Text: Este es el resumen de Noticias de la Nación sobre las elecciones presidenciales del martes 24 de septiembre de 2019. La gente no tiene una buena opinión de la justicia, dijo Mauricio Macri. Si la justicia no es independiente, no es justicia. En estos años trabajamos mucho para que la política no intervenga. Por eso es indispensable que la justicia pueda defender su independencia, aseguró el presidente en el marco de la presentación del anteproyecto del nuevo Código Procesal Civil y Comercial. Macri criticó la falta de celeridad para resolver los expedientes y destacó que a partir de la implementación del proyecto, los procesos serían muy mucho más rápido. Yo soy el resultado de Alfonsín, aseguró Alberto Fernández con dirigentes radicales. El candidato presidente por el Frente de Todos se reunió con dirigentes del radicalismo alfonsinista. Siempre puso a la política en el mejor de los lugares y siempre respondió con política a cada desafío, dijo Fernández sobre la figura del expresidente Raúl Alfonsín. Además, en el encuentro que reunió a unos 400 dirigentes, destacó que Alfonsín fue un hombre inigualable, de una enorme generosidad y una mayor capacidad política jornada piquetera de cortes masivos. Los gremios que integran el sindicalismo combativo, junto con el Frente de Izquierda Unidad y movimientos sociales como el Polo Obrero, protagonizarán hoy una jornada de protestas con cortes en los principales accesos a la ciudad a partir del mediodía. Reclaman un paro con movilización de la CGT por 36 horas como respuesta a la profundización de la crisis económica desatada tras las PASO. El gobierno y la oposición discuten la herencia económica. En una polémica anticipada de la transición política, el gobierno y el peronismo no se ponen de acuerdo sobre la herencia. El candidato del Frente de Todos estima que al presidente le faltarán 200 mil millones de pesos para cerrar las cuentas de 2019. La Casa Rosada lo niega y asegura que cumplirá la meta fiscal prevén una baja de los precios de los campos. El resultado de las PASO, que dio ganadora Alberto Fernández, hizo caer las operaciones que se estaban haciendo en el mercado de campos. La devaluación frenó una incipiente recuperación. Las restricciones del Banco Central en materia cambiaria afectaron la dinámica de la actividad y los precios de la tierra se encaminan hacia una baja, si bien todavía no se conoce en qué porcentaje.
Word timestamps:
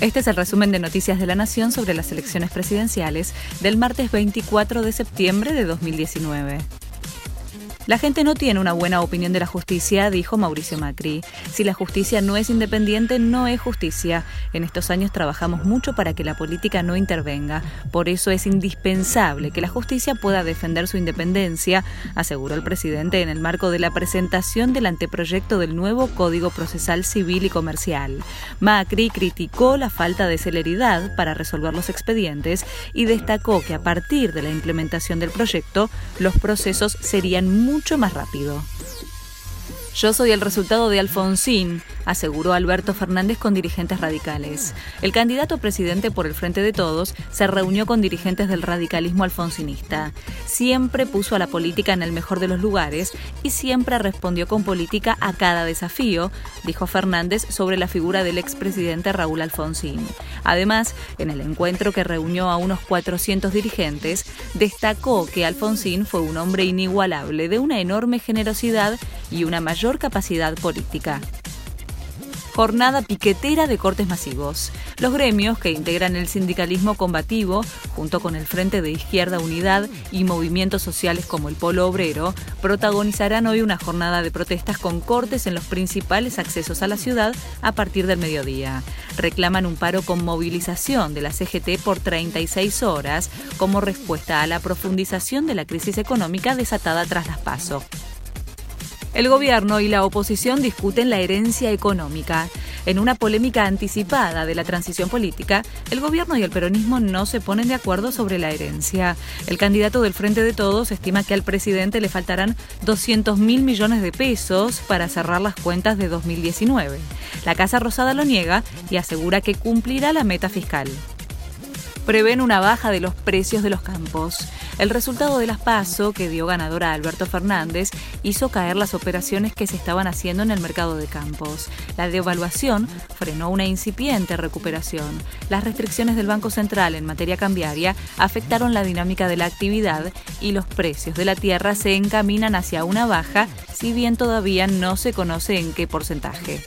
Este 0.00 0.20
es 0.20 0.28
el 0.28 0.36
resumen 0.36 0.70
de 0.70 0.78
Noticias 0.78 1.18
de 1.18 1.26
la 1.26 1.34
Nación 1.34 1.72
sobre 1.72 1.92
las 1.92 2.12
elecciones 2.12 2.52
presidenciales 2.52 3.34
del 3.60 3.76
martes 3.76 4.12
24 4.12 4.82
de 4.82 4.92
septiembre 4.92 5.52
de 5.52 5.64
2019. 5.64 6.58
La 7.88 7.96
gente 7.96 8.22
no 8.22 8.34
tiene 8.34 8.60
una 8.60 8.74
buena 8.74 9.00
opinión 9.00 9.32
de 9.32 9.40
la 9.40 9.46
justicia, 9.46 10.10
dijo 10.10 10.36
Mauricio 10.36 10.76
Macri. 10.76 11.22
Si 11.50 11.64
la 11.64 11.72
justicia 11.72 12.20
no 12.20 12.36
es 12.36 12.50
independiente, 12.50 13.18
no 13.18 13.46
es 13.46 13.58
justicia. 13.58 14.26
En 14.52 14.62
estos 14.62 14.90
años 14.90 15.10
trabajamos 15.10 15.64
mucho 15.64 15.94
para 15.94 16.12
que 16.12 16.22
la 16.22 16.36
política 16.36 16.82
no 16.82 16.96
intervenga. 16.96 17.62
Por 17.90 18.10
eso 18.10 18.30
es 18.30 18.46
indispensable 18.46 19.52
que 19.52 19.62
la 19.62 19.68
justicia 19.68 20.14
pueda 20.14 20.44
defender 20.44 20.86
su 20.86 20.98
independencia, 20.98 21.82
aseguró 22.14 22.54
el 22.54 22.62
presidente 22.62 23.22
en 23.22 23.30
el 23.30 23.40
marco 23.40 23.70
de 23.70 23.78
la 23.78 23.90
presentación 23.90 24.74
del 24.74 24.84
anteproyecto 24.84 25.58
del 25.58 25.74
nuevo 25.74 26.08
Código 26.08 26.50
Procesal 26.50 27.06
Civil 27.06 27.44
y 27.44 27.48
Comercial. 27.48 28.22
Macri 28.60 29.08
criticó 29.08 29.78
la 29.78 29.88
falta 29.88 30.26
de 30.26 30.36
celeridad 30.36 31.16
para 31.16 31.32
resolver 31.32 31.72
los 31.72 31.88
expedientes 31.88 32.66
y 32.92 33.06
destacó 33.06 33.62
que 33.62 33.72
a 33.72 33.80
partir 33.82 34.34
de 34.34 34.42
la 34.42 34.50
implementación 34.50 35.20
del 35.20 35.30
proyecto, 35.30 35.88
los 36.18 36.36
procesos 36.36 36.98
serían 37.00 37.48
muy 37.48 37.77
mucho 37.78 37.96
más 37.96 38.12
rápido. 38.12 38.60
Yo 39.94 40.12
soy 40.12 40.32
el 40.32 40.40
resultado 40.40 40.90
de 40.90 40.98
Alfonsín, 40.98 41.80
aseguró 42.04 42.52
Alberto 42.52 42.92
Fernández 42.94 43.38
con 43.38 43.54
dirigentes 43.54 44.00
radicales. 44.00 44.74
El 45.00 45.12
candidato 45.12 45.58
presidente 45.58 46.10
por 46.10 46.26
el 46.26 46.34
Frente 46.34 46.60
de 46.60 46.72
Todos 46.72 47.14
se 47.30 47.46
reunió 47.46 47.86
con 47.86 48.00
dirigentes 48.00 48.48
del 48.48 48.62
radicalismo 48.62 49.24
alfonsinista. 49.24 50.12
Siempre 50.46 51.06
puso 51.06 51.36
a 51.36 51.38
la 51.38 51.46
política 51.46 51.92
en 51.92 52.02
el 52.02 52.12
mejor 52.12 52.40
de 52.40 52.48
los 52.48 52.60
lugares 52.60 53.12
y 53.42 53.50
siempre 53.50 53.98
respondió 53.98 54.48
con 54.48 54.64
política 54.64 55.16
a 55.20 55.32
cada 55.32 55.64
desafío, 55.64 56.32
dijo 56.64 56.86
Fernández 56.86 57.42
sobre 57.48 57.76
la 57.76 57.88
figura 57.88 58.24
del 58.24 58.38
expresidente 58.38 59.12
Raúl 59.12 59.40
Alfonsín. 59.40 60.04
Además, 60.48 60.94
en 61.18 61.28
el 61.28 61.42
encuentro 61.42 61.92
que 61.92 62.04
reunió 62.04 62.48
a 62.48 62.56
unos 62.56 62.80
400 62.80 63.52
dirigentes, 63.52 64.24
destacó 64.54 65.26
que 65.26 65.44
Alfonsín 65.44 66.06
fue 66.06 66.22
un 66.22 66.38
hombre 66.38 66.64
inigualable, 66.64 67.50
de 67.50 67.58
una 67.58 67.80
enorme 67.80 68.18
generosidad 68.18 68.98
y 69.30 69.44
una 69.44 69.60
mayor 69.60 69.98
capacidad 69.98 70.54
política 70.54 71.20
jornada 72.58 73.02
piquetera 73.02 73.68
de 73.68 73.78
cortes 73.78 74.08
masivos. 74.08 74.72
Los 74.98 75.12
gremios 75.12 75.60
que 75.60 75.70
integran 75.70 76.16
el 76.16 76.26
sindicalismo 76.26 76.96
combativo, 76.96 77.64
junto 77.94 78.18
con 78.18 78.34
el 78.34 78.46
Frente 78.46 78.82
de 78.82 78.90
Izquierda 78.90 79.38
Unidad 79.38 79.88
y 80.10 80.24
movimientos 80.24 80.82
sociales 80.82 81.24
como 81.24 81.48
el 81.48 81.54
Polo 81.54 81.86
Obrero, 81.86 82.34
protagonizarán 82.60 83.46
hoy 83.46 83.62
una 83.62 83.78
jornada 83.78 84.22
de 84.22 84.32
protestas 84.32 84.76
con 84.76 84.98
cortes 85.00 85.46
en 85.46 85.54
los 85.54 85.66
principales 85.66 86.40
accesos 86.40 86.82
a 86.82 86.88
la 86.88 86.96
ciudad 86.96 87.32
a 87.62 87.70
partir 87.70 88.08
del 88.08 88.18
mediodía. 88.18 88.82
Reclaman 89.16 89.64
un 89.64 89.76
paro 89.76 90.02
con 90.02 90.24
movilización 90.24 91.14
de 91.14 91.20
la 91.20 91.30
CGT 91.30 91.80
por 91.84 92.00
36 92.00 92.82
horas 92.82 93.30
como 93.56 93.80
respuesta 93.80 94.42
a 94.42 94.48
la 94.48 94.58
profundización 94.58 95.46
de 95.46 95.54
la 95.54 95.64
crisis 95.64 95.96
económica 95.96 96.56
desatada 96.56 97.06
tras 97.06 97.28
las 97.28 97.38
PASO. 97.38 97.84
El 99.14 99.28
gobierno 99.28 99.80
y 99.80 99.88
la 99.88 100.04
oposición 100.04 100.62
discuten 100.62 101.10
la 101.10 101.18
herencia 101.18 101.72
económica. 101.72 102.48
En 102.86 102.98
una 102.98 103.14
polémica 103.14 103.64
anticipada 103.64 104.46
de 104.46 104.54
la 104.54 104.64
transición 104.64 105.08
política, 105.08 105.62
el 105.90 106.00
gobierno 106.00 106.36
y 106.36 106.42
el 106.42 106.50
peronismo 106.50 107.00
no 107.00 107.26
se 107.26 107.40
ponen 107.40 107.68
de 107.68 107.74
acuerdo 107.74 108.12
sobre 108.12 108.38
la 108.38 108.50
herencia. 108.50 109.16
El 109.46 109.58
candidato 109.58 110.02
del 110.02 110.14
Frente 110.14 110.42
de 110.42 110.52
Todos 110.52 110.92
estima 110.92 111.24
que 111.24 111.34
al 111.34 111.42
presidente 111.42 112.00
le 112.00 112.08
faltarán 112.08 112.56
200 112.84 113.38
mil 113.38 113.62
millones 113.62 114.02
de 114.02 114.12
pesos 114.12 114.80
para 114.86 115.08
cerrar 115.08 115.40
las 115.40 115.54
cuentas 115.54 115.98
de 115.98 116.08
2019. 116.08 116.98
La 117.44 117.54
Casa 117.54 117.78
Rosada 117.78 118.14
lo 118.14 118.24
niega 118.24 118.62
y 118.90 118.96
asegura 118.96 119.40
que 119.40 119.54
cumplirá 119.54 120.12
la 120.12 120.24
meta 120.24 120.48
fiscal 120.48 120.88
prevén 122.08 122.40
una 122.40 122.58
baja 122.58 122.90
de 122.90 123.00
los 123.00 123.12
precios 123.12 123.62
de 123.62 123.68
los 123.68 123.82
campos. 123.82 124.38
El 124.78 124.88
resultado 124.88 125.38
de 125.38 125.46
las 125.46 125.58
PASO, 125.58 126.14
que 126.14 126.30
dio 126.30 126.46
ganadora 126.46 126.94
Alberto 126.94 127.26
Fernández, 127.26 127.90
hizo 128.22 128.48
caer 128.48 128.76
las 128.76 128.94
operaciones 128.94 129.52
que 129.52 129.66
se 129.66 129.76
estaban 129.76 130.06
haciendo 130.06 130.42
en 130.42 130.50
el 130.50 130.60
mercado 130.60 130.96
de 130.96 131.04
campos. 131.04 131.68
La 131.98 132.08
devaluación 132.08 132.88
frenó 133.14 133.50
una 133.50 133.66
incipiente 133.66 134.38
recuperación. 134.38 135.20
Las 135.50 135.64
restricciones 135.64 136.16
del 136.16 136.28
Banco 136.28 136.48
Central 136.48 136.94
en 136.94 137.04
materia 137.04 137.36
cambiaria 137.36 137.94
afectaron 138.16 138.72
la 138.72 138.84
dinámica 138.84 139.28
de 139.28 139.36
la 139.36 139.44
actividad 139.44 140.10
y 140.40 140.52
los 140.52 140.64
precios 140.64 141.14
de 141.14 141.26
la 141.26 141.34
tierra 141.34 141.74
se 141.74 141.94
encaminan 141.94 142.54
hacia 142.54 142.84
una 142.84 143.04
baja, 143.04 143.48
si 143.74 143.92
bien 143.92 144.16
todavía 144.16 144.66
no 144.66 144.96
se 144.96 145.12
conoce 145.12 145.58
en 145.58 145.74
qué 145.74 145.86
porcentaje. 145.86 146.64